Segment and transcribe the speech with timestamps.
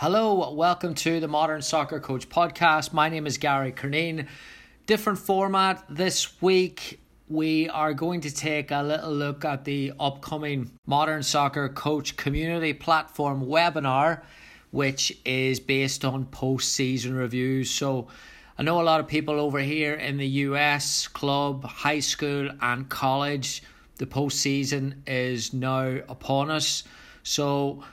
[0.00, 2.94] Hello, welcome to the Modern Soccer Coach podcast.
[2.94, 4.28] My name is Gary Curneen.
[4.86, 6.98] Different format this week.
[7.28, 12.72] We are going to take a little look at the upcoming Modern Soccer Coach Community
[12.72, 14.22] Platform webinar,
[14.70, 17.68] which is based on post season reviews.
[17.68, 18.08] So,
[18.56, 22.88] I know a lot of people over here in the US, club, high school, and
[22.88, 23.62] college,
[23.96, 26.84] the postseason is now upon us.
[27.22, 27.84] So,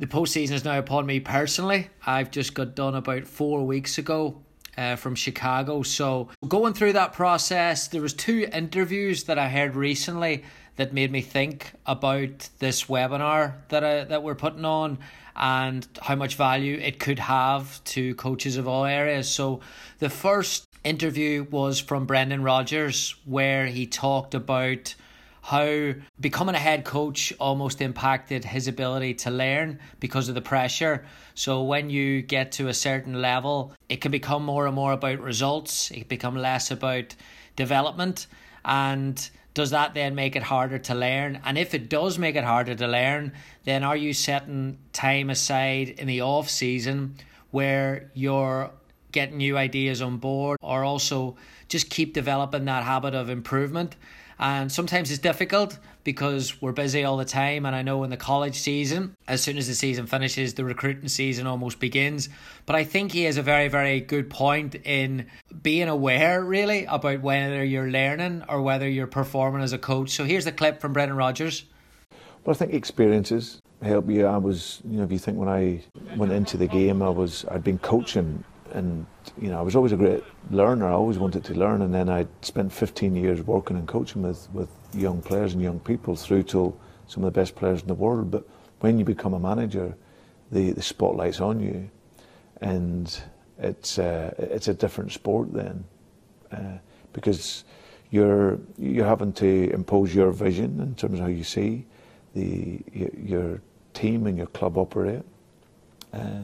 [0.00, 1.90] the postseason is now upon me personally.
[2.06, 4.40] I've just got done about four weeks ago
[4.78, 5.82] uh, from Chicago.
[5.82, 10.42] So going through that process, there was two interviews that I heard recently
[10.76, 14.98] that made me think about this webinar that I, that we're putting on
[15.36, 19.28] and how much value it could have to coaches of all areas.
[19.28, 19.60] So
[19.98, 24.94] the first interview was from Brendan Rodgers where he talked about
[25.42, 31.04] how becoming a head coach almost impacted his ability to learn because of the pressure.
[31.34, 35.20] So when you get to a certain level, it can become more and more about
[35.20, 35.90] results.
[35.90, 37.14] It become less about
[37.56, 38.26] development.
[38.64, 41.40] And does that then make it harder to learn?
[41.44, 43.32] And if it does make it harder to learn,
[43.64, 47.16] then are you setting time aside in the off season
[47.50, 48.70] where you're
[49.10, 51.36] getting new ideas on board or also
[51.68, 53.96] just keep developing that habit of improvement?
[54.40, 57.66] And sometimes it's difficult because we're busy all the time.
[57.66, 61.08] And I know in the college season, as soon as the season finishes, the recruiting
[61.08, 62.30] season almost begins.
[62.64, 65.26] But I think he has a very, very good point in
[65.62, 70.10] being aware, really, about whether you're learning or whether you're performing as a coach.
[70.10, 71.64] So here's the clip from Brendan Rodgers.
[72.44, 74.24] Well, I think experiences help you.
[74.24, 75.82] I was, you know, if you think when I
[76.16, 78.42] went into the game, I was, I'd been coaching
[78.72, 79.06] and
[79.40, 80.88] you know I was always a great learner.
[80.88, 84.48] I always wanted to learn, and then I spent 15 years working and coaching with
[84.52, 86.74] with young players and young people through to
[87.06, 88.30] some of the best players in the world.
[88.30, 88.48] But
[88.80, 89.94] when you become a manager,
[90.50, 91.90] the the spotlight's on you,
[92.60, 93.20] and
[93.58, 95.84] it's uh, it's a different sport then,
[96.52, 96.78] uh,
[97.12, 97.64] because
[98.10, 101.86] you're you're having to impose your vision in terms of how you see
[102.34, 103.60] the your
[103.94, 105.22] team and your club operate.
[106.12, 106.40] Uh,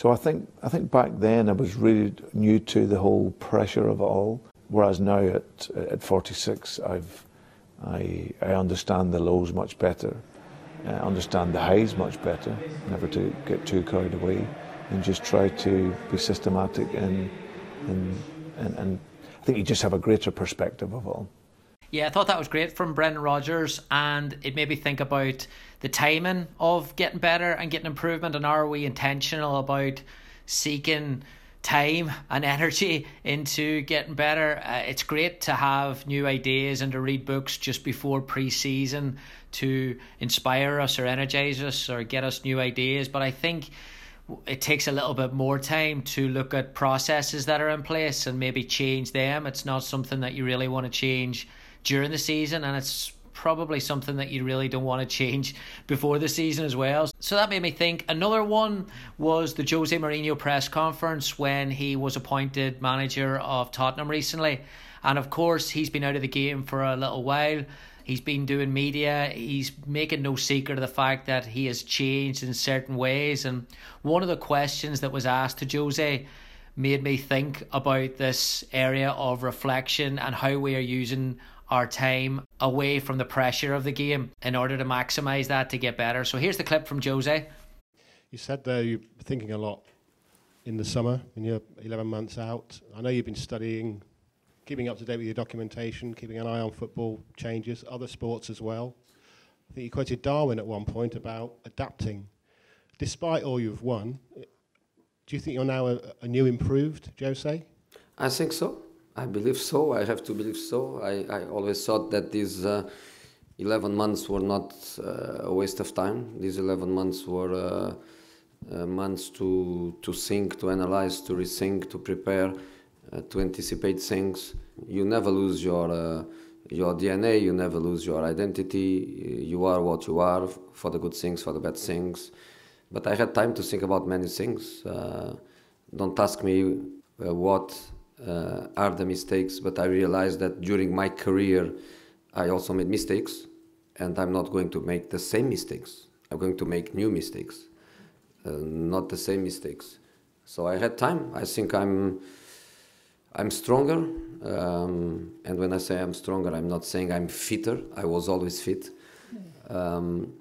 [0.00, 3.86] so I think I think back then I was really new to the whole pressure
[3.86, 4.40] of it all.
[4.68, 7.26] Whereas now at at 46, I've
[7.86, 10.16] I I understand the lows much better,
[10.86, 12.56] I understand the highs much better.
[12.88, 14.46] Never to get too carried away,
[14.88, 17.28] and just try to be systematic and
[17.88, 18.16] and
[18.56, 18.98] and, and
[19.42, 21.28] I think you just have a greater perspective of all.
[21.90, 25.46] Yeah, I thought that was great from Brendan Rodgers, and it made me think about
[25.80, 30.02] the timing of getting better and getting improvement, and are we intentional about
[30.46, 31.22] seeking
[31.62, 34.60] time and energy into getting better?
[34.64, 39.18] Uh, it's great to have new ideas and to read books just before pre-season
[39.52, 43.70] to inspire us or energize us or get us new ideas, but I think
[44.46, 48.26] it takes a little bit more time to look at processes that are in place
[48.26, 49.46] and maybe change them.
[49.46, 51.48] It's not something that you really want to change
[51.82, 55.54] during the season, and it's probably something that you really don't want to change
[55.86, 57.10] before the season as well.
[57.20, 58.04] So that made me think.
[58.06, 58.86] Another one
[59.16, 64.60] was the Jose Mourinho press conference when he was appointed manager of Tottenham recently.
[65.02, 67.64] And of course, he's been out of the game for a little while.
[68.04, 69.32] He's been doing media.
[69.34, 73.46] He's making no secret of the fact that he has changed in certain ways.
[73.46, 73.66] And
[74.02, 76.26] one of the questions that was asked to Jose
[76.76, 81.38] made me think about this area of reflection and how we are using
[81.70, 85.78] our time away from the pressure of the game in order to maximize that to
[85.78, 86.24] get better.
[86.24, 87.48] So here's the clip from Jose.
[88.30, 89.84] You said there you're thinking a lot
[90.66, 92.78] in the summer, when you're 11 months out.
[92.96, 94.02] I know you've been studying,
[94.66, 98.50] keeping up to date with your documentation, keeping an eye on football changes, other sports
[98.50, 98.94] as well.
[99.70, 102.26] I think you quoted Darwin at one point about adapting.
[102.98, 107.64] Despite all you've won, do you think you're now a, a new improved Jose?
[108.18, 108.82] I think so.
[109.16, 109.92] I believe so.
[109.92, 111.00] I have to believe so.
[111.02, 112.88] I, I always thought that these uh,
[113.58, 116.40] 11 months were not uh, a waste of time.
[116.40, 117.94] These 11 months were uh,
[118.72, 122.52] uh months to, to think, to analyze, to rethink, to prepare,
[123.12, 124.54] uh, to anticipate things.
[124.86, 126.24] You never lose your, uh,
[126.70, 127.42] your DNA.
[127.42, 129.44] You never lose your identity.
[129.44, 132.30] You are what you are for the good things, for the bad things.
[132.92, 134.82] But I had time to think about many things.
[135.94, 136.78] Don't ask me
[137.18, 137.76] what
[138.26, 141.72] uh, are the mistakes, but I realized that during my career,
[142.34, 143.46] I also made mistakes,
[143.96, 146.06] and I'm not going to make the same mistakes.
[146.30, 147.64] I'm going to make new mistakes,
[148.46, 149.98] uh, not the same mistakes.
[150.44, 151.30] So I had time.
[151.34, 152.20] I think I'm
[153.34, 154.04] I'm stronger,
[154.44, 157.80] um, and when I say I'm stronger, I'm not saying I'm fitter.
[157.96, 158.90] I was always fit,
[159.68, 160.32] um,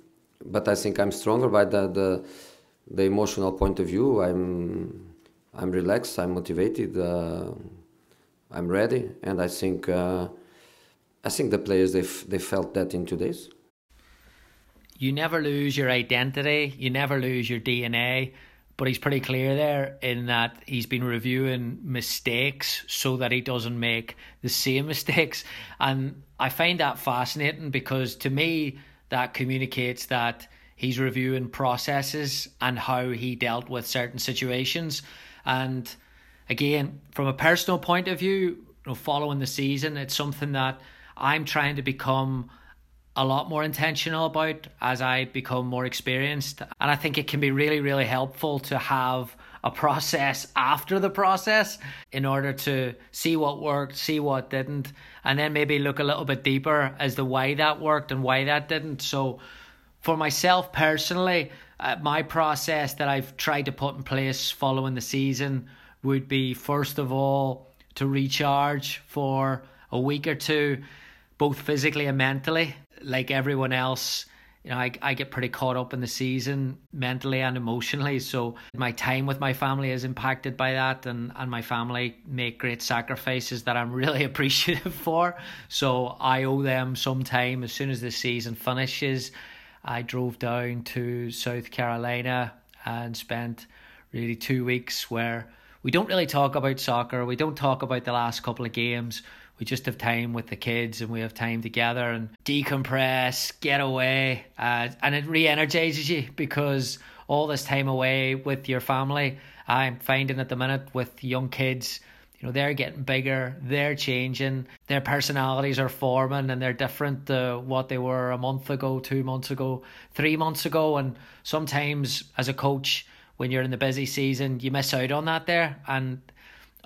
[0.44, 2.26] but I think I'm stronger by the, the
[2.90, 4.24] the emotional point of view.
[4.24, 5.09] I'm
[5.54, 6.18] I'm relaxed.
[6.20, 6.98] I'm motivated.
[6.98, 7.52] Uh,
[8.52, 10.28] I'm ready, and I think uh,
[11.24, 13.50] I think the players they they felt that in two days.
[14.98, 16.76] You never lose your identity.
[16.78, 18.34] You never lose your DNA
[18.80, 23.78] but he's pretty clear there in that he's been reviewing mistakes so that he doesn't
[23.78, 25.44] make the same mistakes.
[25.82, 28.80] And I find that fascinating because to me,
[29.10, 30.48] that communicates that
[30.78, 35.02] he's reviewing processes and how he dealt with certain situations.
[35.50, 35.92] And
[36.48, 40.80] again, from a personal point of view, you know, following the season, it's something that
[41.18, 42.52] I'm trying to become
[43.16, 46.62] a lot more intentional about as I become more experienced.
[46.62, 51.10] And I think it can be really, really helpful to have a process after the
[51.10, 51.80] process
[52.12, 54.94] in order to see what worked, see what didn't,
[55.24, 58.44] and then maybe look a little bit deeper as to why that worked and why
[58.44, 59.02] that didn't.
[59.02, 59.40] So,
[60.00, 65.02] for myself personally, uh, my process that I've tried to put in place following the
[65.02, 65.68] season
[66.04, 70.84] would be first of all to recharge for a week or two,
[71.38, 74.26] both physically and mentally like everyone else,
[74.64, 78.20] you know, I, I get pretty caught up in the season mentally and emotionally.
[78.20, 82.60] So my time with my family is impacted by that, and, and my family make
[82.60, 85.38] great sacrifices that I'm really appreciative for.
[85.70, 87.64] So I owe them some time.
[87.64, 89.32] As soon as the season finishes,
[89.84, 92.54] I drove down to South Carolina
[92.86, 93.66] and spent
[94.12, 95.50] really two weeks where
[95.84, 97.26] we don't really talk about soccer.
[97.26, 99.22] We don't talk about the last couple of games
[99.60, 103.82] we just have time with the kids and we have time together and decompress, get
[103.82, 106.98] away, uh, and it re-energizes you because
[107.28, 109.38] all this time away with your family,
[109.68, 112.00] I'm finding at the minute with young kids,
[112.40, 117.62] you know, they're getting bigger, they're changing, their personalities are forming, and they're different to
[117.66, 119.84] what they were a month ago, two months ago,
[120.14, 123.06] three months ago, and sometimes as a coach,
[123.38, 126.22] when you're in the busy season, you miss out on that there, and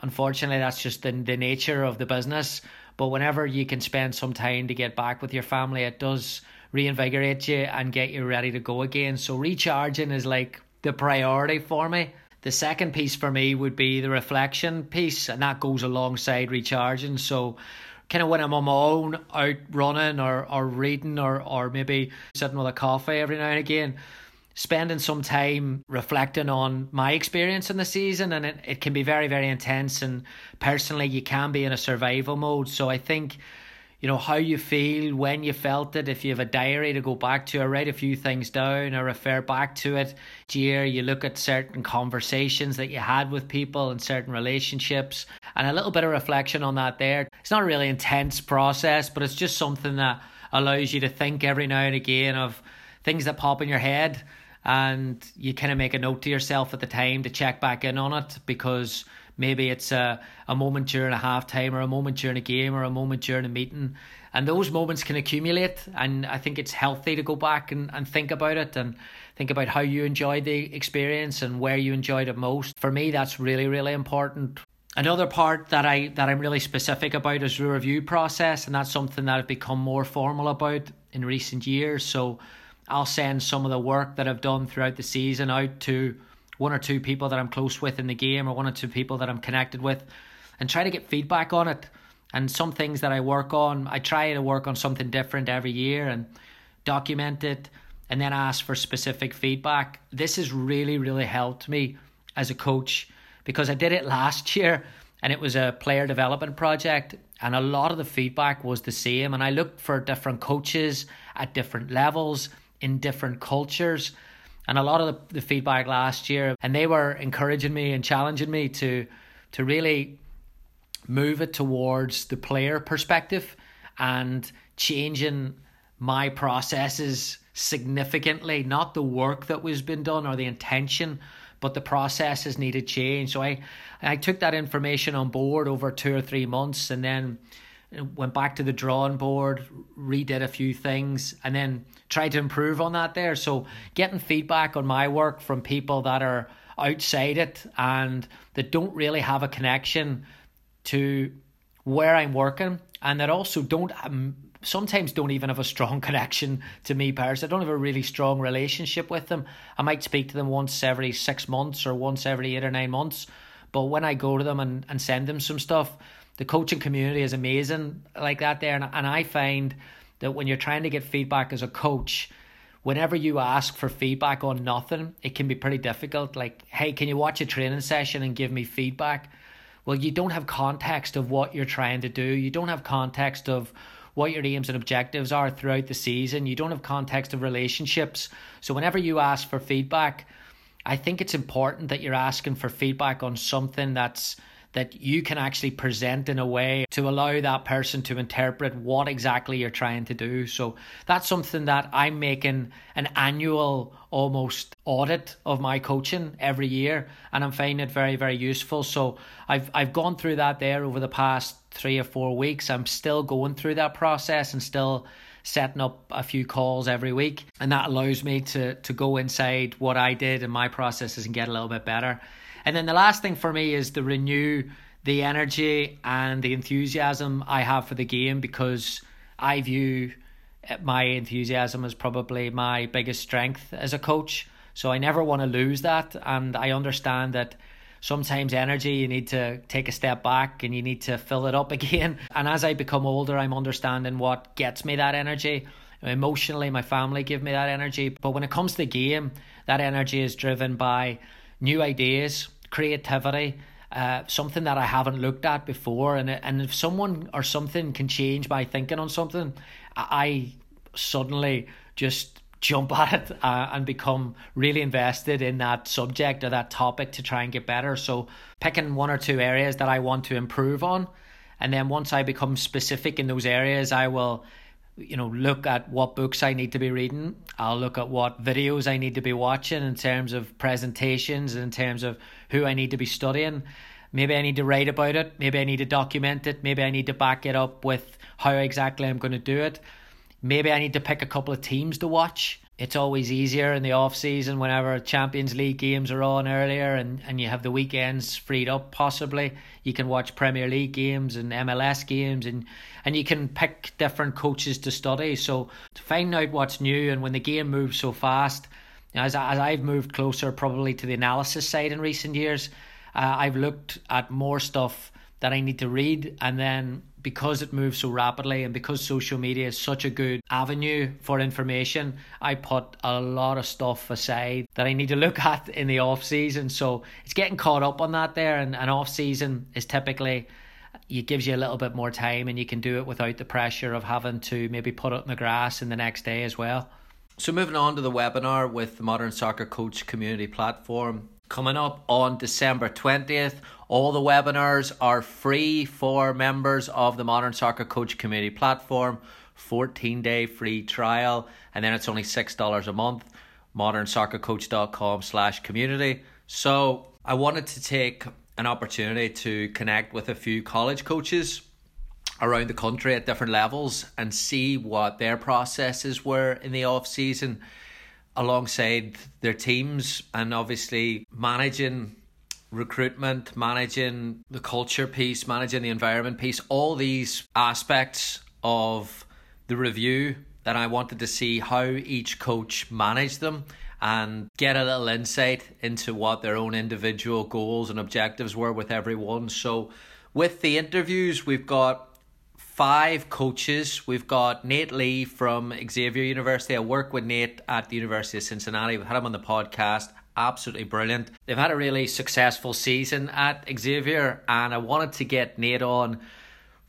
[0.02, 2.62] unfortunately, that's just the, the nature of the business.
[2.98, 6.42] But whenever you can spend some time to get back with your family, it does
[6.72, 9.18] reinvigorate you and get you ready to go again.
[9.18, 12.12] So recharging is like the priority for me.
[12.44, 17.18] The second piece for me would be the reflection piece, and that goes alongside recharging.
[17.18, 17.56] So
[18.10, 22.12] kind of when I'm on my own out running or, or reading or, or maybe
[22.36, 23.96] sitting with a coffee every now and again,
[24.56, 29.02] spending some time reflecting on my experience in the season and it, it can be
[29.02, 30.24] very very intense and
[30.60, 33.38] personally you can be in a survival mode so i think
[34.04, 37.00] you know how you feel when you felt it if you have a diary to
[37.00, 40.14] go back to or write a few things down or refer back to it.
[40.52, 45.26] Year you look at certain conversations that you had with people and certain relationships.
[45.56, 47.30] And a little bit of reflection on that there.
[47.40, 50.22] It's not a really intense process but it's just something that
[50.52, 52.62] allows you to think every now and again of
[53.06, 54.22] things that pop in your head.
[54.66, 57.86] And you kind of make a note to yourself at the time to check back
[57.86, 59.06] in on it because
[59.38, 62.74] maybe it's a, a moment during a half time or a moment during a game
[62.74, 63.96] or a moment during a meeting.
[64.34, 68.08] And those moments can accumulate and i think it's healthy to go back and, and
[68.08, 68.96] think about it and
[69.36, 72.78] think about how you enjoyed the experience and where you enjoyed it most.
[72.80, 74.60] For me that's really really important.
[74.96, 78.92] Another part that i that i'm really specific about is the review process and that's
[78.92, 82.04] something that i've become more formal about in recent years.
[82.04, 82.40] So
[82.88, 86.16] I'll send some of the work that I've done throughout the season out to
[86.58, 88.88] one or two people that I'm close with in the game or one or two
[88.88, 90.04] people that I'm connected with
[90.60, 91.88] and try to get feedback on it.
[92.34, 95.72] And some things that I work on, I try to work on something different every
[95.72, 96.26] year and
[96.86, 97.70] document it
[98.10, 100.00] and then ask for specific feedback.
[100.12, 101.98] This has really, really helped me
[102.36, 103.10] as a coach
[103.44, 104.84] because I did it last year
[105.22, 108.92] and it was a player development project and a lot of the feedback was the
[108.92, 111.06] same and I looked for different coaches
[111.36, 112.50] at different levels
[112.82, 114.12] in different cultures.
[114.68, 118.04] And a lot of the, the feedback last year, and they were encouraging me and
[118.04, 119.06] challenging me to
[119.54, 120.18] to really
[121.08, 123.56] move it towards the player perspective
[124.00, 125.54] and changing
[126.00, 131.20] my processes significantly, not the work that was been done or the intention,
[131.60, 133.34] but the processes needed change.
[133.34, 133.62] So I,
[134.02, 137.38] I took that information on board over two or three months and then
[138.16, 139.66] went back to the drawing board,
[139.98, 143.36] redid a few things, and then tried to improve on that there.
[143.36, 146.48] So getting feedback on my work from people that are
[146.78, 150.26] outside it and that don't really have a connection
[150.86, 151.32] to
[151.84, 156.64] where I'm working and that also don't um, sometimes don't even have a strong connection
[156.86, 157.50] to me personally.
[157.50, 159.46] I don't have a really strong relationship with them.
[159.78, 162.92] I might speak to them once every six months or once every eight or nine
[162.92, 163.28] months.
[163.72, 165.92] But when I go to them and, and send them some stuff,
[166.38, 168.76] the coaching community is amazing like that there.
[168.76, 169.76] And, and I find
[170.20, 172.30] that when you're trying to get feedback as a coach,
[172.84, 176.36] whenever you ask for feedback on nothing, it can be pretty difficult.
[176.36, 179.32] Like, hey, can you watch a training session and give me feedback?
[179.86, 182.24] Well, you don't have context of what you're trying to do.
[182.24, 183.74] You don't have context of
[184.14, 186.46] what your aims and objectives are throughout the season.
[186.46, 188.30] You don't have context of relationships.
[188.62, 190.28] So, whenever you ask for feedback,
[190.86, 194.38] I think it's important that you're asking for feedback on something that's
[194.74, 199.08] that you can actually present in a way to allow that person to interpret what
[199.08, 200.46] exactly you're trying to do.
[200.48, 200.76] So
[201.06, 207.44] that's something that I'm making an annual almost audit of my coaching every year and
[207.44, 208.84] I'm finding it very, very useful.
[208.84, 212.70] So I've I've gone through that there over the past three or four weeks.
[212.70, 215.06] I'm still going through that process and still
[215.44, 219.76] setting up a few calls every week and that allows me to to go inside
[219.78, 222.20] what I did in my processes and get a little bit better.
[222.66, 224.70] And then the last thing for me is to renew
[225.04, 229.02] the energy and the enthusiasm I have for the game because
[229.38, 230.14] I view
[230.82, 234.48] my enthusiasm as probably my biggest strength as a coach.
[234.74, 236.16] So I never want to lose that.
[236.26, 237.56] And I understand that
[238.00, 241.56] sometimes energy you need to take a step back and you need to fill it
[241.56, 242.18] up again.
[242.34, 245.68] And as I become older, I'm understanding what gets me that energy.
[246.02, 248.10] Emotionally, my family give me that energy.
[248.10, 249.32] But when it comes to the game,
[249.68, 251.20] that energy is driven by
[251.64, 253.58] new ideas, creativity,
[253.92, 256.18] uh, something that I haven't looked at before.
[256.18, 259.54] And and if someone or something can change my thinking on something,
[259.96, 260.52] I
[260.94, 266.70] suddenly just jump at it uh, and become really invested in that subject or that
[266.70, 267.96] topic to try and get better.
[267.96, 268.28] So
[268.60, 271.08] picking one or two areas that I want to improve on,
[271.60, 274.44] and then once I become specific in those areas, I will
[274.96, 277.36] you know look at what books I need to be reading.
[277.58, 281.72] I'll look at what videos I need to be watching in terms of presentations in
[281.72, 282.18] terms of
[282.50, 283.64] who I need to be studying.
[284.12, 285.34] Maybe I need to write about it.
[285.40, 286.64] Maybe I need to document it.
[286.64, 289.80] Maybe I need to back it up with how exactly I'm going to do it.
[290.42, 293.84] Maybe I need to pick a couple of teams to watch it's always easier in
[293.84, 297.70] the off season whenever Champions League games are on earlier and, and you have the
[297.70, 299.54] weekends freed up possibly.
[299.84, 302.66] You can watch Premier League games and MLS games and,
[303.06, 305.36] and you can pick different coaches to study.
[305.36, 308.68] So to find out what's new and when the game moves so fast,
[309.14, 312.70] as, as I've moved closer probably to the analysis side in recent years,
[313.14, 315.12] uh, I've looked at more stuff
[315.42, 319.40] that I need to read and then because it moves so rapidly and because social
[319.40, 324.68] media is such a good avenue for information, I put a lot of stuff aside
[324.76, 326.70] that I need to look at in the off season.
[326.70, 330.48] So it's getting caught up on that there, and an off season is typically
[331.10, 333.46] it gives you a little bit more time and you can do it without the
[333.46, 336.58] pressure of having to maybe put it in the grass in the next day as
[336.58, 336.90] well.
[337.38, 342.04] So moving on to the webinar with the Modern Soccer Coach Community Platform coming up
[342.10, 343.54] on December 20th.
[343.88, 349.20] All the webinars are free for members of the Modern Soccer Coach Community platform.
[349.54, 353.24] 14 day free trial, and then it's only $6 a month.
[353.78, 356.24] modernsoccercoach.com slash community.
[356.48, 358.24] So I wanted to take
[358.58, 361.62] an opportunity to connect with a few college coaches
[362.42, 367.06] around the country at different levels and see what their processes were in the off
[367.06, 367.62] season
[368.36, 372.16] alongside their teams and obviously managing
[372.72, 379.26] recruitment, managing the culture piece, managing the environment piece, all these aspects of
[379.68, 383.66] the review that I wanted to see how each coach managed them
[384.02, 388.92] and get a little insight into what their own individual goals and objectives were with
[388.92, 389.50] everyone.
[389.50, 389.92] So,
[390.34, 392.13] with the interviews, we've got
[392.76, 394.08] five coaches.
[394.08, 396.76] We've got Nate Lee from Xavier University.
[396.76, 398.98] I work with Nate at the University of Cincinnati.
[398.98, 400.12] We've had him on the podcast.
[400.36, 401.30] Absolutely brilliant.
[401.46, 406.20] They've had a really successful season at Xavier, and I wanted to get Nate on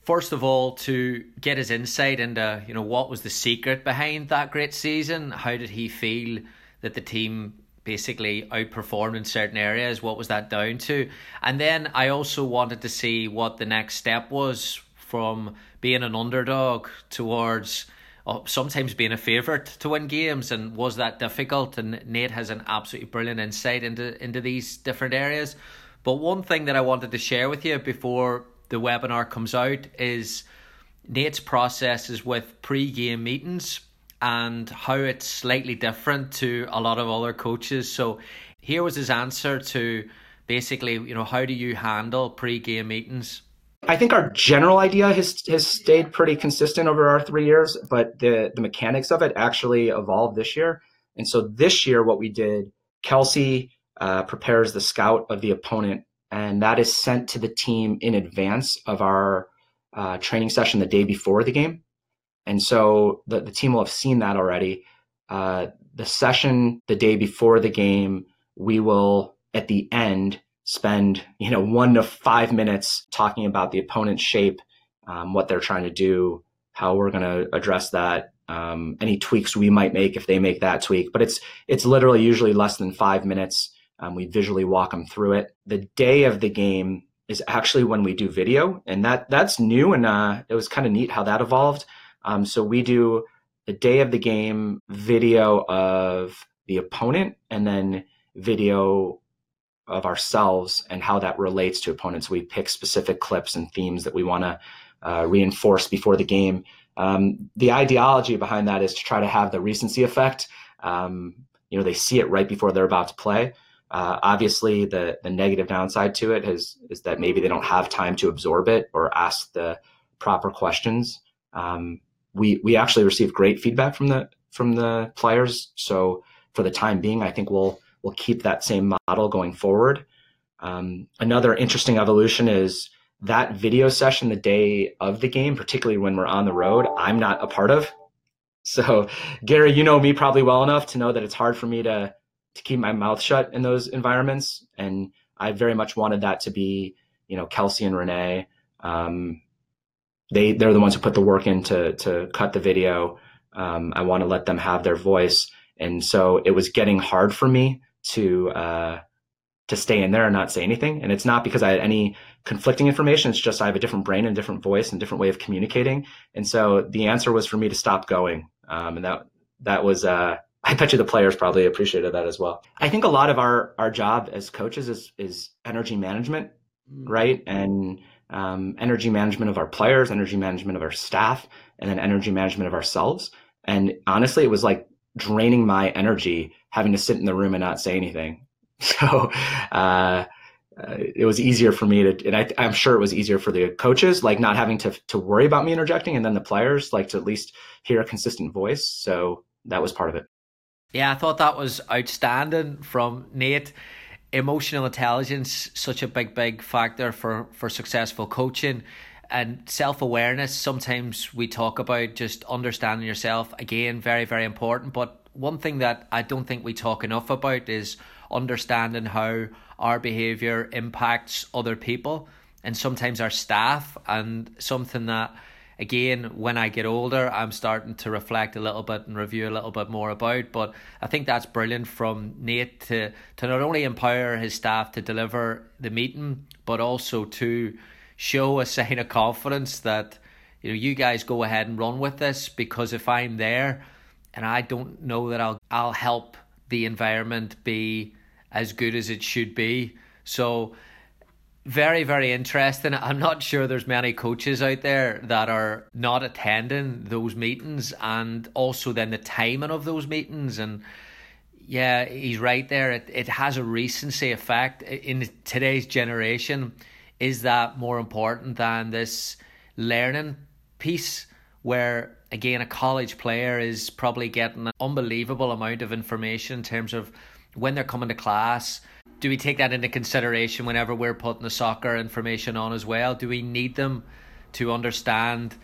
[0.04, 4.30] first of all to get his insight into you know what was the secret behind
[4.30, 5.32] that great season.
[5.32, 6.40] How did he feel
[6.80, 10.02] that the team basically outperformed in certain areas?
[10.02, 11.10] What was that down to?
[11.42, 14.80] And then I also wanted to see what the next step was
[15.14, 17.84] from being an underdog towards
[18.26, 22.48] uh, sometimes being a favourite to win games and was that difficult and Nate has
[22.48, 25.56] an absolutely brilliant insight into into these different areas
[26.02, 29.86] but one thing that I wanted to share with you before the webinar comes out
[29.98, 30.44] is
[31.06, 33.80] Nate's processes with pre-game meetings
[34.22, 37.92] and how it's slightly different to a lot of other coaches.
[37.92, 38.20] So
[38.62, 40.08] here was his answer to
[40.46, 43.42] basically, you know, how do you handle pre-game meetings?
[43.86, 48.18] I think our general idea has has stayed pretty consistent over our three years, but
[48.18, 50.82] the the mechanics of it actually evolved this year.
[51.16, 52.72] And so this year, what we did,
[53.02, 57.98] Kelsey uh, prepares the scout of the opponent, and that is sent to the team
[58.00, 59.48] in advance of our
[59.92, 61.82] uh, training session the day before the game.
[62.46, 64.84] And so the, the team will have seen that already.
[65.28, 68.26] Uh, the session the day before the game,
[68.56, 73.78] we will at the end spend you know one to five minutes talking about the
[73.78, 74.60] opponent's shape,
[75.06, 76.42] um, what they're trying to do,
[76.72, 80.60] how we're going to address that, um, any tweaks we might make if they make
[80.60, 81.12] that tweak.
[81.12, 83.70] But it's it's literally usually less than five minutes.
[83.98, 85.54] Um, we visually walk them through it.
[85.66, 89.92] The day of the game is actually when we do video, and that that's new
[89.92, 91.84] and uh, it was kind of neat how that evolved.
[92.24, 93.24] Um, so we do
[93.66, 98.04] the day of the game video of the opponent, and then
[98.34, 99.20] video
[99.86, 102.30] of ourselves and how that relates to opponents.
[102.30, 104.60] We pick specific clips and themes that we want to
[105.02, 106.64] uh, reinforce before the game.
[106.96, 110.48] Um, the ideology behind that is to try to have the recency effect.
[110.80, 111.34] Um,
[111.70, 113.52] you know, they see it right before they're about to play.
[113.90, 117.88] Uh, obviously, the the negative downside to it is is that maybe they don't have
[117.88, 119.78] time to absorb it or ask the
[120.18, 121.20] proper questions.
[121.52, 122.00] Um,
[122.32, 125.72] we we actually receive great feedback from the from the players.
[125.74, 126.24] So
[126.54, 130.04] for the time being, I think we'll we'll keep that same model going forward.
[130.60, 132.90] Um, another interesting evolution is
[133.22, 136.86] that video session the day of the game, particularly when we're on the road.
[136.96, 137.90] I'm not a part of.
[138.66, 139.08] So
[139.44, 142.14] Gary, you know me probably well enough to know that it's hard for me to
[142.54, 144.66] to keep my mouth shut in those environments.
[144.78, 146.96] And I very much wanted that to be,
[147.28, 148.48] you know, Kelsey and Renee.
[148.80, 149.42] Um,
[150.32, 153.18] they they're the ones who put the work in to to cut the video.
[153.52, 157.34] Um, I want to let them have their voice, and so it was getting hard
[157.34, 159.00] for me to uh,
[159.68, 161.02] to stay in there and not say anything.
[161.02, 163.30] And it's not because I had any conflicting information.
[163.30, 166.06] It's just I have a different brain and different voice and different way of communicating.
[166.34, 168.48] And so the answer was for me to stop going.
[168.68, 169.26] Um, and that
[169.60, 172.62] that was uh, I bet you the players probably appreciated that as well.
[172.78, 176.50] I think a lot of our our job as coaches is is energy management,
[176.92, 177.08] mm.
[177.08, 177.42] right?
[177.46, 181.46] And um, energy management of our players, energy management of our staff,
[181.78, 183.30] and then energy management of ourselves.
[183.64, 187.60] And honestly, it was like draining my energy having to sit in the room and
[187.62, 188.46] not say anything.
[188.80, 189.30] So
[189.70, 190.24] uh,
[190.76, 193.52] uh, it was easier for me to, and I, am sure it was easier for
[193.52, 196.92] the coaches, like not having to to worry about me interjecting, and then the players,
[196.92, 198.84] like to at least hear a consistent voice.
[198.84, 200.26] So that was part of it.
[200.92, 203.72] Yeah, I thought that was outstanding from Nate.
[204.32, 208.82] Emotional intelligence, such a big, big factor for, for successful coaching
[209.30, 210.52] and self awareness.
[210.52, 213.54] Sometimes we talk about just understanding yourself.
[213.60, 214.92] Again, very, very important.
[214.92, 217.96] But one thing that I don't think we talk enough about is
[218.30, 219.46] understanding how
[219.78, 222.28] our behavior impacts other people
[222.64, 225.36] and sometimes our staff, and something that
[225.78, 229.52] again, when I get older, I'm starting to reflect a little bit and review a
[229.52, 230.52] little bit more about.
[230.52, 235.02] But I think that's brilliant from Nate to, to not only empower his staff to
[235.02, 237.76] deliver the meeting, but also to
[238.16, 240.18] show a sign of confidence that
[240.62, 243.84] you know you guys go ahead and run with this because if I'm there
[244.34, 246.36] and I don't know that I'll I'll help
[246.68, 248.14] the environment be
[248.50, 249.96] as good as it should be.
[250.24, 250.74] So
[251.64, 252.94] very very interesting.
[252.94, 258.48] I'm not sure there's many coaches out there that are not attending those meetings and
[258.54, 260.58] also then the timing of those meetings.
[260.58, 260.82] And
[261.66, 262.92] yeah he's right there.
[262.92, 266.72] It, it has a recency effect in today's generation.
[267.20, 269.36] Is that more important than this
[269.76, 270.36] learning
[270.78, 271.26] piece
[271.64, 276.94] where again a college player is probably getting an unbelievable amount of information in terms
[276.94, 277.10] of
[277.54, 278.80] when they're coming to class
[279.20, 283.14] do we take that into consideration whenever we're putting the soccer information on as well?
[283.14, 284.04] Do we need them
[284.52, 285.54] to understand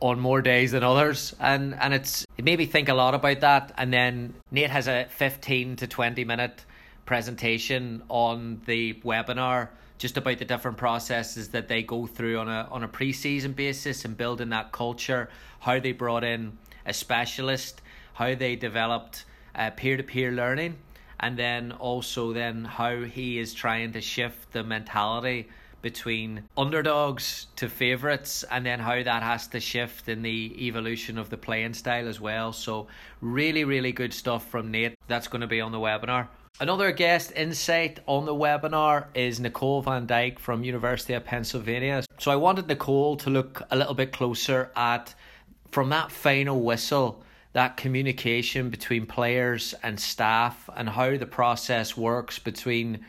[0.00, 1.34] on more days than others?
[1.40, 3.72] And and it's it made me think a lot about that.
[3.78, 6.64] And then Nate has a fifteen to twenty minute
[7.06, 9.68] presentation on the webinar
[10.00, 14.06] just about the different processes that they go through on a on a preseason basis
[14.06, 15.28] and building that culture,
[15.60, 17.82] how they brought in a specialist,
[18.14, 19.26] how they developed
[19.76, 20.76] peer to peer learning
[21.20, 25.46] and then also then how he is trying to shift the mentality
[25.82, 31.28] between underdogs to favourites and then how that has to shift in the evolution of
[31.28, 32.52] the playing style as well.
[32.52, 32.86] So
[33.20, 34.94] really, really good stuff from Nate.
[35.08, 36.28] That's going to be on the webinar.
[36.60, 42.02] Another guest insight on the webinar is Nicole Van Dyke from University of Pennsylvania.
[42.18, 45.14] So I wanted Nicole to look a little bit closer at
[45.70, 47.22] from that final whistle,
[47.54, 53.06] that communication between players and staff and how the process works between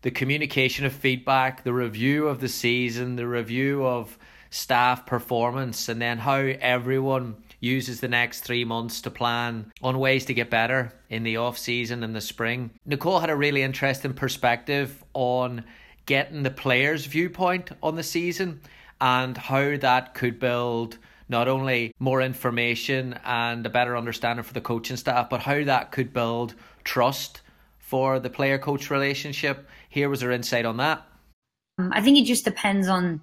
[0.00, 4.16] the communication of feedback, the review of the season, the review of
[4.48, 10.24] staff performance, and then how everyone uses the next three months to plan on ways
[10.26, 12.70] to get better in the off season and the spring.
[12.84, 15.64] Nicole had a really interesting perspective on
[16.06, 18.60] getting the players' viewpoint on the season
[19.00, 24.60] and how that could build not only more information and a better understanding for the
[24.60, 27.40] coaching staff, but how that could build trust
[27.78, 29.68] for the player coach relationship.
[29.88, 31.04] Here was her insight on that.
[31.78, 33.20] I think it just depends on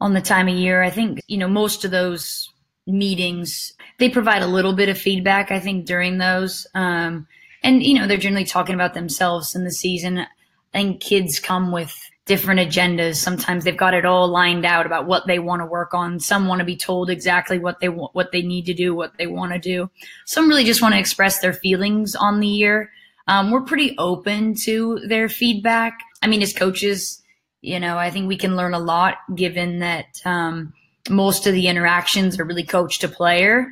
[0.00, 0.82] on the time of year.
[0.82, 2.50] I think, you know, most of those
[2.86, 6.66] meetings, they provide a little bit of feedback, I think, during those.
[6.74, 7.26] Um,
[7.62, 10.18] and, you know, they're generally talking about themselves in the season.
[10.18, 10.26] I
[10.72, 13.16] think kids come with different agendas.
[13.16, 16.20] Sometimes they've got it all lined out about what they want to work on.
[16.20, 19.16] Some want to be told exactly what they want, what they need to do, what
[19.18, 19.90] they want to do.
[20.24, 22.90] Some really just want to express their feelings on the year.
[23.26, 25.98] Um, we're pretty open to their feedback.
[26.22, 27.22] I mean, as coaches,
[27.60, 30.74] you know, I think we can learn a lot given that um,
[31.08, 33.68] most of the interactions are really coach to player.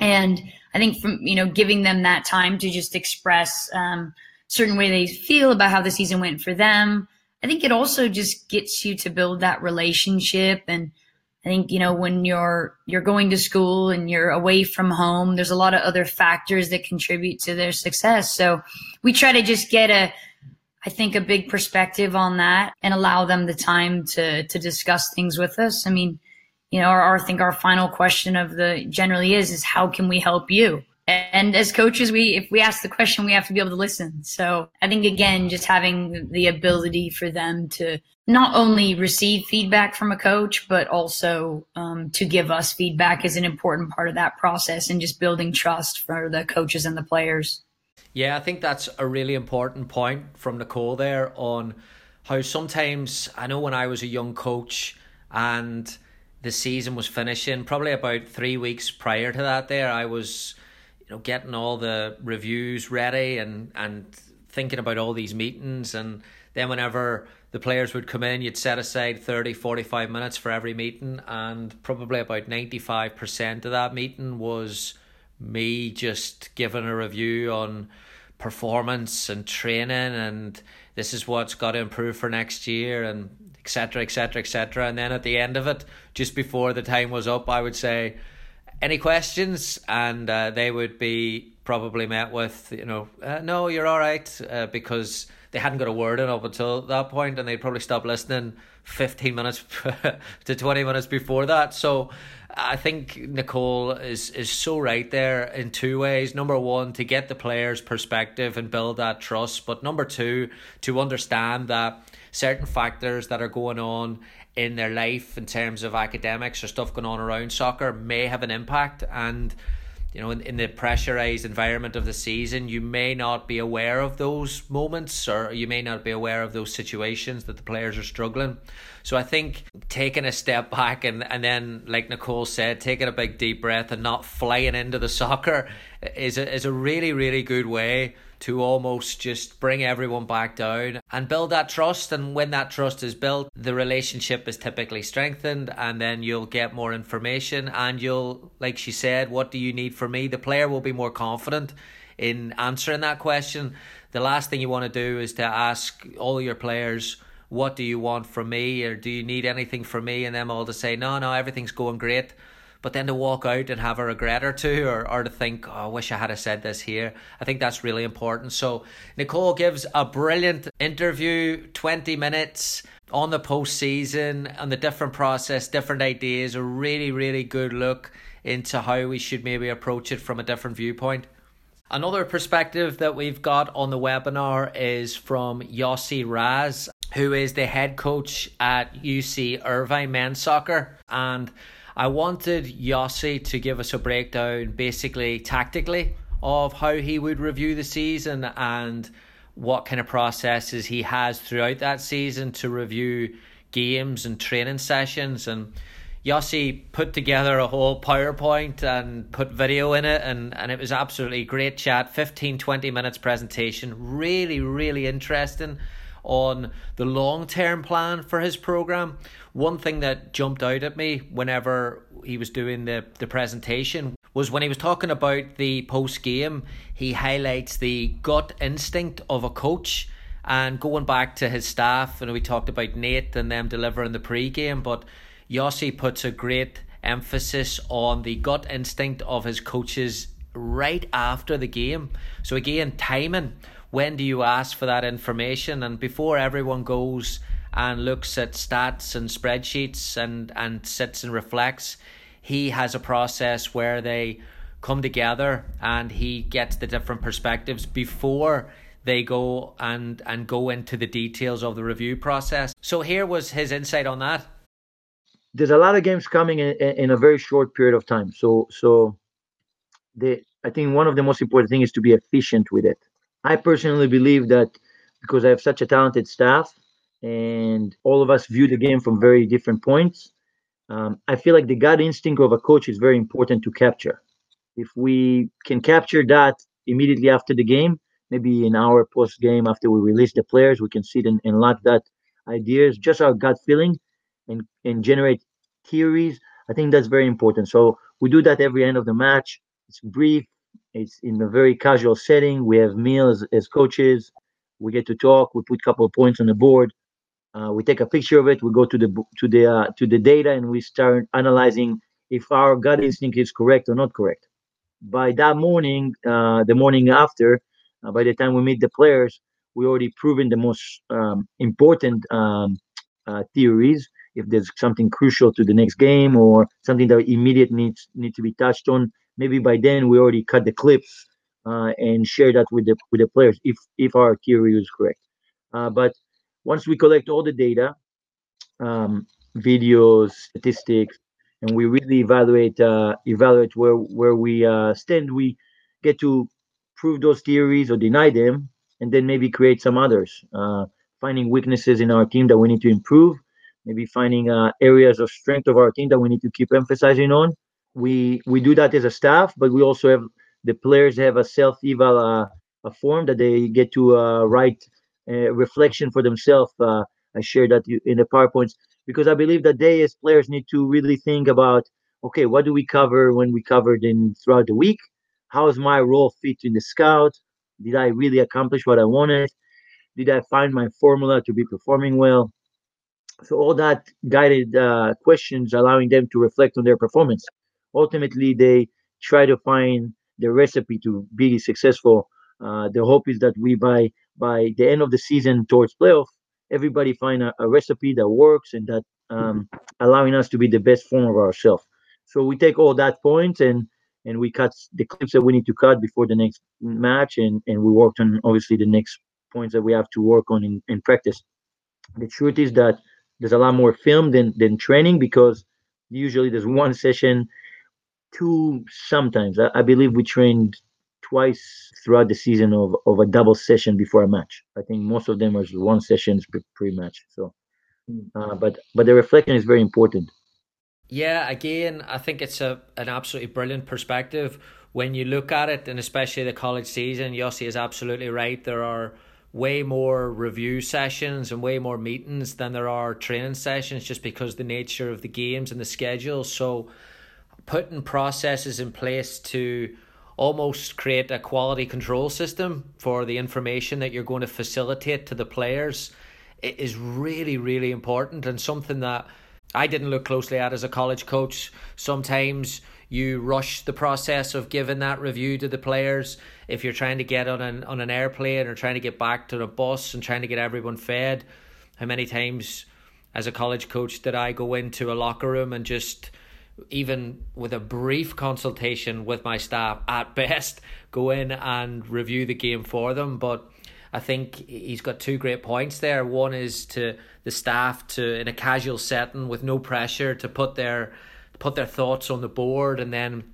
[0.00, 0.40] And
[0.74, 4.12] I think from, you know, giving them that time to just express um,
[4.48, 7.08] certain way they feel about how the season went for them.
[7.42, 10.90] I think it also just gets you to build that relationship and
[11.46, 15.36] I think you know when you're you're going to school and you're away from home,
[15.36, 18.34] there's a lot of other factors that contribute to their success.
[18.34, 18.62] So
[19.04, 20.12] we try to just get a
[20.84, 25.14] I think a big perspective on that and allow them the time to to discuss
[25.14, 25.86] things with us.
[25.86, 26.18] I mean,
[26.70, 30.08] you know, our I think our final question of the generally is is how can
[30.08, 30.82] we help you?
[31.08, 33.76] And as coaches, we if we ask the question, we have to be able to
[33.76, 34.24] listen.
[34.24, 39.94] So I think again, just having the ability for them to not only receive feedback
[39.94, 44.16] from a coach, but also um, to give us feedback is an important part of
[44.16, 47.62] that process and just building trust for the coaches and the players.
[48.12, 51.74] Yeah, I think that's a really important point from Nicole there on
[52.24, 54.96] how sometimes I know when I was a young coach
[55.30, 55.96] and
[56.46, 60.54] the season was finishing, probably about three weeks prior to that, there I was
[61.00, 64.06] you know getting all the reviews ready and and
[64.48, 65.94] thinking about all these meetings.
[65.94, 66.22] And
[66.54, 70.74] then whenever the players would come in you'd set aside 30 45 minutes for every
[70.74, 71.20] meeting.
[71.26, 74.94] And probably about 95% of that meeting was
[75.38, 77.88] me just giving a review on
[78.38, 80.62] performance and training and
[80.94, 83.04] this is what's got to improve for next year.
[83.04, 87.10] And etc etc etc and then at the end of it just before the time
[87.10, 88.16] was up i would say
[88.82, 89.80] any questions?
[89.88, 94.40] And uh, they would be probably met with you know uh, no you're all right
[94.48, 97.80] uh, because they hadn't got a word in up until that point and they'd probably
[97.80, 98.52] stop listening
[98.84, 99.64] 15 minutes
[100.44, 101.74] to 20 minutes before that.
[101.74, 102.10] So
[102.54, 106.34] I think Nicole is is so right there in two ways.
[106.34, 110.50] Number one, to get the players' perspective and build that trust, but number two,
[110.82, 114.20] to understand that certain factors that are going on
[114.56, 118.42] in their life in terms of academics or stuff going on around soccer may have
[118.42, 119.02] an impact.
[119.10, 119.54] And
[120.12, 124.00] you know in, in the pressurized environment of the season you may not be aware
[124.00, 127.98] of those moments or you may not be aware of those situations that the players
[127.98, 128.56] are struggling.
[129.02, 133.12] So i think taking a step back and, and then like nicole said taking a
[133.12, 135.68] big deep breath and not flying into the soccer
[136.16, 141.00] is a, is a really really good way to almost just bring everyone back down
[141.10, 142.12] and build that trust.
[142.12, 146.74] And when that trust is built, the relationship is typically strengthened, and then you'll get
[146.74, 147.68] more information.
[147.68, 150.28] And you'll, like she said, what do you need from me?
[150.28, 151.72] The player will be more confident
[152.18, 153.74] in answering that question.
[154.12, 157.16] The last thing you want to do is to ask all your players,
[157.48, 158.84] What do you want from me?
[158.84, 160.24] or Do you need anything from me?
[160.24, 162.32] And them all to say, No, no, everything's going great
[162.86, 165.66] but then to walk out and have a regret or two or, or to think,
[165.66, 167.14] oh, I wish I had said this here.
[167.40, 168.52] I think that's really important.
[168.52, 168.84] So
[169.16, 176.00] Nicole gives a brilliant interview, 20 minutes on the postseason and the different process, different
[176.00, 178.12] ideas, a really, really good look
[178.44, 181.26] into how we should maybe approach it from a different viewpoint.
[181.90, 187.66] Another perspective that we've got on the webinar is from Yossi Raz, who is the
[187.66, 190.96] head coach at UC Irvine men's soccer.
[191.08, 191.50] And
[191.96, 197.74] I wanted Yossi to give us a breakdown, basically tactically, of how he would review
[197.74, 199.08] the season and
[199.54, 203.36] what kind of processes he has throughout that season to review
[203.72, 205.48] games and training sessions.
[205.48, 205.72] And
[206.22, 210.92] Yossi put together a whole PowerPoint and put video in it, and, and it was
[210.92, 213.94] absolutely great chat 15 20 minutes presentation.
[214.18, 215.78] Really, really interesting
[216.26, 219.18] on the long term plan for his program.
[219.52, 224.50] One thing that jumped out at me whenever he was doing the, the presentation was
[224.50, 229.50] when he was talking about the post game, he highlights the gut instinct of a
[229.50, 230.10] coach.
[230.44, 234.20] And going back to his staff, and we talked about Nate and them delivering the
[234.20, 235.04] pre game, but
[235.50, 241.66] Yossi puts a great emphasis on the gut instinct of his coaches right after the
[241.66, 242.10] game.
[242.42, 243.54] So again, timing.
[243.90, 245.82] When do you ask for that information?
[245.82, 247.40] And before everyone goes
[247.72, 251.96] and looks at stats and spreadsheets and, and sits and reflects,
[252.40, 254.40] he has a process where they
[254.80, 258.70] come together and he gets the different perspectives before
[259.04, 262.74] they go and and go into the details of the review process.
[262.80, 264.46] So here was his insight on that
[265.56, 268.30] there's a lot of games coming in, in a very short period of time.
[268.32, 269.16] So so
[270.14, 272.98] the I think one of the most important things is to be efficient with it.
[273.46, 274.70] I personally believe that
[275.20, 276.72] because I have such a talented staff
[277.22, 280.32] and all of us view the game from very different points,
[280.88, 284.20] um, I feel like the gut instinct of a coach is very important to capture.
[284.76, 286.56] If we can capture that
[286.88, 290.88] immediately after the game, maybe an hour post game after we release the players, we
[290.88, 292.02] can sit and, and lock that
[292.48, 293.96] ideas, just our gut feeling
[294.48, 295.44] and, and generate
[295.86, 296.40] theories.
[296.68, 297.68] I think that's very important.
[297.68, 299.60] So we do that every end of the match.
[299.88, 300.44] It's brief.
[300.96, 302.64] It's in a very casual setting.
[302.64, 304.32] We have meals as coaches.
[304.78, 305.54] We get to talk.
[305.54, 306.92] We put a couple of points on the board.
[307.54, 308.62] Uh, we take a picture of it.
[308.62, 312.50] We go to the to the uh, to the data and we start analyzing if
[312.50, 314.48] our gut instinct is correct or not correct.
[315.02, 317.60] By that morning, uh, the morning after,
[318.02, 319.40] uh, by the time we meet the players,
[319.74, 322.78] we already proven the most um, important um,
[323.26, 328.08] uh, theories if there's something crucial to the next game or something that immediate needs
[328.14, 331.26] need to be touched on maybe by then we already cut the clips
[331.66, 335.20] uh, and share that with the with the players if if our theory is correct
[335.74, 336.12] uh, but
[336.64, 337.94] once we collect all the data
[338.80, 339.26] um,
[339.58, 341.18] videos statistics
[341.62, 345.56] and we really evaluate uh, evaluate where where we uh, stand we
[346.02, 346.46] get to
[346.96, 348.68] prove those theories or deny them
[349.00, 350.84] and then maybe create some others uh,
[351.20, 353.36] finding weaknesses in our team that we need to improve
[353.86, 357.30] maybe finding uh, areas of strength of our team that we need to keep emphasizing
[357.32, 357.54] on.
[357.96, 360.24] We we do that as a staff, but we also have
[360.64, 362.46] the players have a self eval uh,
[362.84, 364.84] a form that they get to uh, write
[365.28, 366.72] a reflection for themselves.
[366.78, 367.04] Uh,
[367.34, 368.74] I share that in the powerpoints
[369.06, 371.84] because I believe that they as players need to really think about
[372.22, 374.98] okay, what do we cover when we covered in throughout the week?
[375.48, 377.32] How is my role fit in the scout?
[377.82, 379.50] Did I really accomplish what I wanted?
[380.16, 382.52] Did I find my formula to be performing well?
[383.42, 387.44] so all that guided uh, questions allowing them to reflect on their performance
[387.94, 388.88] ultimately they
[389.22, 392.28] try to find the recipe to be successful.
[392.60, 396.26] Uh, the hope is that we by by the end of the season towards playoff
[396.70, 399.68] everybody find a, a recipe that works and that um,
[400.00, 401.84] allowing us to be the best form of ourselves
[402.26, 403.86] so we take all that points and
[404.24, 407.62] and we cut the clips that we need to cut before the next match and
[407.66, 409.20] and we worked on obviously the next
[409.52, 411.42] points that we have to work on in, in practice.
[412.16, 412.98] The truth is that
[413.38, 415.64] there's a lot more film than than training because
[416.10, 417.48] usually there's one session
[418.36, 419.58] two sometimes.
[419.58, 420.76] I, I believe we trained
[421.22, 424.62] twice throughout the season of, of a double session before a match.
[424.76, 427.52] I think most of them was one sessions pre-match so
[428.34, 430.30] uh, but but the reflection is very important.
[431.08, 434.58] Yeah again i think it's a an absolutely brilliant perspective.
[434.92, 438.62] When you look at it and especially the college season yossi is absolutely right.
[438.62, 439.14] There are
[439.52, 444.56] way more review sessions and way more meetings than there are training sessions just because
[444.56, 446.44] the nature of the games and the schedule.
[446.44, 446.88] So
[447.66, 449.94] putting processes in place to
[450.36, 455.34] almost create a quality control system for the information that you're going to facilitate to
[455.34, 456.12] the players
[456.62, 459.26] is really really important and something that
[459.74, 461.72] I didn't look closely at as a college coach.
[461.96, 467.18] Sometimes you rush the process of giving that review to the players if you're trying
[467.18, 470.14] to get on an on an airplane or trying to get back to the bus
[470.14, 471.44] and trying to get everyone fed
[471.96, 472.86] how many times
[473.34, 476.30] as a college coach did I go into a locker room and just
[476.90, 482.54] even with a brief consultation with my staff at best go in and review the
[482.54, 483.70] game for them but
[484.16, 486.24] I think he's got two great points there.
[486.24, 490.74] One is to the staff to in a casual setting with no pressure to put
[490.74, 491.12] their
[491.58, 493.44] put their thoughts on the board and then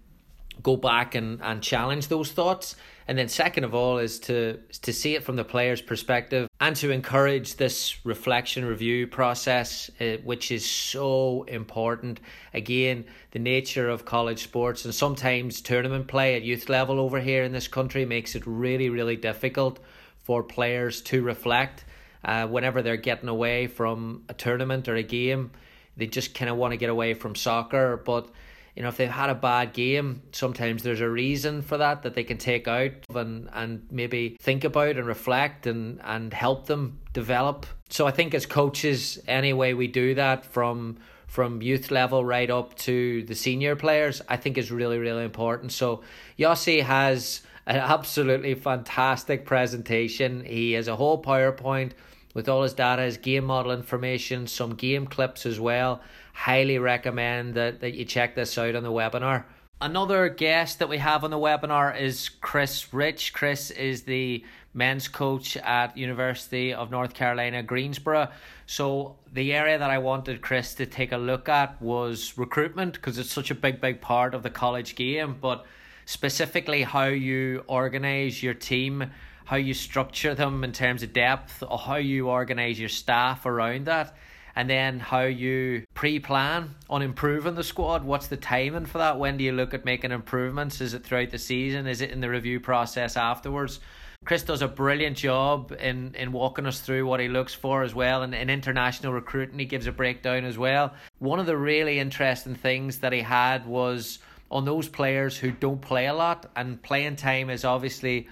[0.63, 2.77] go back and, and challenge those thoughts.
[3.13, 6.75] And then second of all is to to see it from the player's perspective and
[6.77, 12.21] to encourage this reflection review process, uh, which is so important.
[12.55, 17.43] Again, the nature of college sports and sometimes tournament play at youth level over here
[17.43, 19.79] in this country makes it really, really difficult
[20.23, 21.85] for players to reflect
[22.25, 25.51] uh, whenever they're getting away from a tournament or a game.
[25.99, 28.31] They just kind of want to get away from soccer, but
[28.75, 32.15] you know if they've had a bad game sometimes there's a reason for that that
[32.15, 36.99] they can take out and and maybe think about and reflect and and help them
[37.13, 37.67] develop.
[37.91, 42.51] So i think as coaches any way we do that from from youth level right
[42.51, 45.73] up to the senior players i think is really really important.
[45.73, 46.03] So
[46.39, 50.45] yossi has an absolutely fantastic presentation.
[50.45, 51.93] He has a whole powerpoint
[52.35, 56.01] with all his data, his game model information, some game clips as well.
[56.33, 59.45] Highly recommend that, that you check this out on the webinar.
[59.81, 63.33] Another guest that we have on the webinar is Chris Rich.
[63.33, 68.29] Chris is the men's coach at University of North Carolina, Greensboro.
[68.67, 73.19] So the area that I wanted Chris to take a look at was recruitment because
[73.19, 75.67] it's such a big, big part of the college game, but
[76.07, 79.11] specifically how you organize your team
[79.45, 83.87] how you structure them in terms of depth, or how you organise your staff around
[83.87, 84.17] that,
[84.57, 88.05] and then how you pre plan on improving the squad.
[88.05, 89.19] What's the timing for that?
[89.19, 90.81] When do you look at making improvements?
[90.81, 91.87] Is it throughout the season?
[91.87, 93.81] Is it in the review process afterwards?
[94.25, 97.93] Chris does a brilliant job in, in walking us through what he looks for as
[97.93, 98.23] well.
[98.23, 100.95] And in international recruiting, he gives a breakdown as well.
[101.19, 105.81] One of the really interesting things that he had was on those players who don't
[105.81, 108.29] play a lot, and playing time is obviously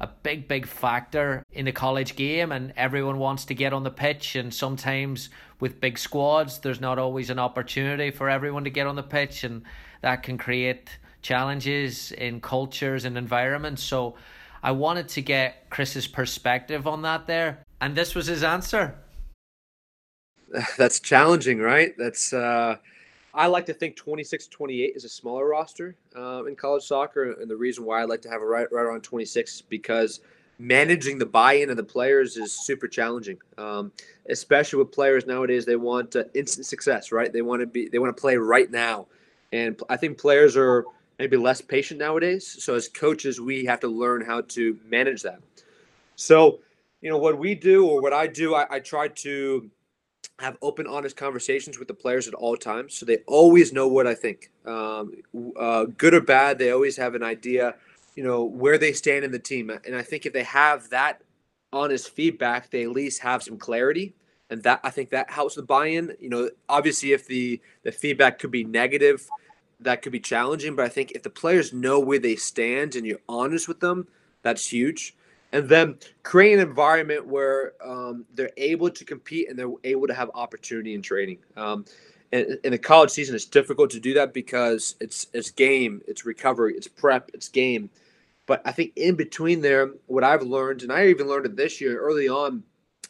[0.00, 3.90] a big, big factor in the college game, and everyone wants to get on the
[3.90, 4.36] pitch.
[4.36, 5.30] And sometimes
[5.60, 9.44] with big squads, there's not always an opportunity for everyone to get on the pitch,
[9.44, 9.62] and
[10.02, 10.90] that can create
[11.22, 13.82] challenges in cultures and environments.
[13.82, 14.16] So
[14.62, 18.98] I wanted to get Chris's perspective on that there, and this was his answer.
[20.78, 21.94] That's challenging, right?
[21.98, 22.76] That's uh
[23.36, 27.32] I like to think 26 28 is a smaller roster uh, in college soccer.
[27.32, 30.20] And the reason why I like to have it right, right around 26 is because
[30.58, 33.92] managing the buy in of the players is super challenging, um,
[34.30, 35.66] especially with players nowadays.
[35.66, 37.30] They want uh, instant success, right?
[37.30, 39.06] They want to be, they want to play right now.
[39.52, 40.86] And I think players are
[41.18, 42.64] maybe less patient nowadays.
[42.64, 45.40] So as coaches, we have to learn how to manage that.
[46.16, 46.60] So,
[47.02, 49.70] you know, what we do or what I do, I, I try to
[50.38, 54.06] have open, honest conversations with the players at all times, so they always know what
[54.06, 54.50] I think.
[54.66, 55.14] Um,
[55.58, 57.74] uh, good or bad, they always have an idea,
[58.14, 59.70] you know, where they stand in the team.
[59.70, 61.22] And I think if they have that
[61.72, 64.14] honest feedback, they at least have some clarity,
[64.50, 66.14] and that I think that helps the buy-in.
[66.20, 69.26] You know, obviously, if the the feedback could be negative,
[69.80, 70.76] that could be challenging.
[70.76, 74.06] But I think if the players know where they stand and you're honest with them,
[74.42, 75.15] that's huge
[75.56, 80.12] and then create an environment where um, they're able to compete and they're able to
[80.12, 81.38] have opportunity in training.
[81.56, 81.86] Um,
[82.30, 86.26] in, in the college season, it's difficult to do that because it's it's game, it's
[86.26, 87.88] recovery, it's prep, it's game.
[88.44, 91.80] But I think in between there, what I've learned, and I even learned it this
[91.80, 92.62] year early on,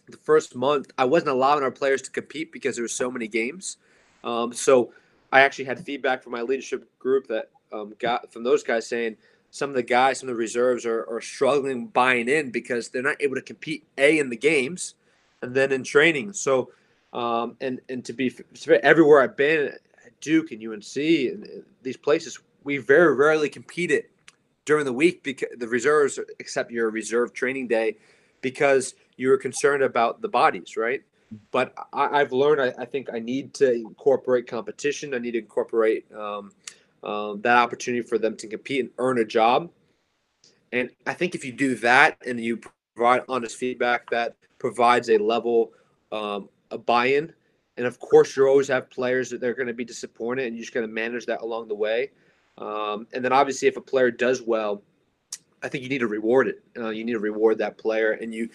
[0.09, 3.27] the first month, I wasn't allowing our players to compete because there were so many
[3.27, 3.79] games.
[4.23, 4.93] Um, so
[5.33, 9.17] I actually had feedback from my leadership group that um, got from those guys saying,
[9.57, 13.01] some of the guys, some of the reserves are, are struggling buying in because they're
[13.01, 14.97] not able to compete a in the games
[15.41, 16.35] and then in training.
[16.35, 16.73] So,
[17.15, 18.37] um, and and to be
[18.83, 24.05] everywhere I've been, at Duke and UNC and these places, we very rarely competed
[24.67, 27.97] during the week because the reserves, except your reserve training day,
[28.43, 31.03] because you were concerned about the bodies, right?
[31.51, 35.15] But I, have learned I, I, think I need to incorporate competition.
[35.15, 36.53] I need to incorporate um,
[37.07, 39.71] um, that opportunity for them to compete and earn a job.
[40.73, 42.61] And I think if you do that and you
[42.97, 45.73] provide honest feedback, that provides a level
[46.11, 47.33] um, of buy-in.
[47.77, 50.65] And of course, you always have players that they're going to be disappointed, and you're
[50.65, 52.11] just going to manage that along the way.
[52.59, 54.83] Um, and then obviously, if a player does well,
[55.63, 56.63] I think you need to reward it.
[56.77, 58.49] Uh, you need to reward that player, and you,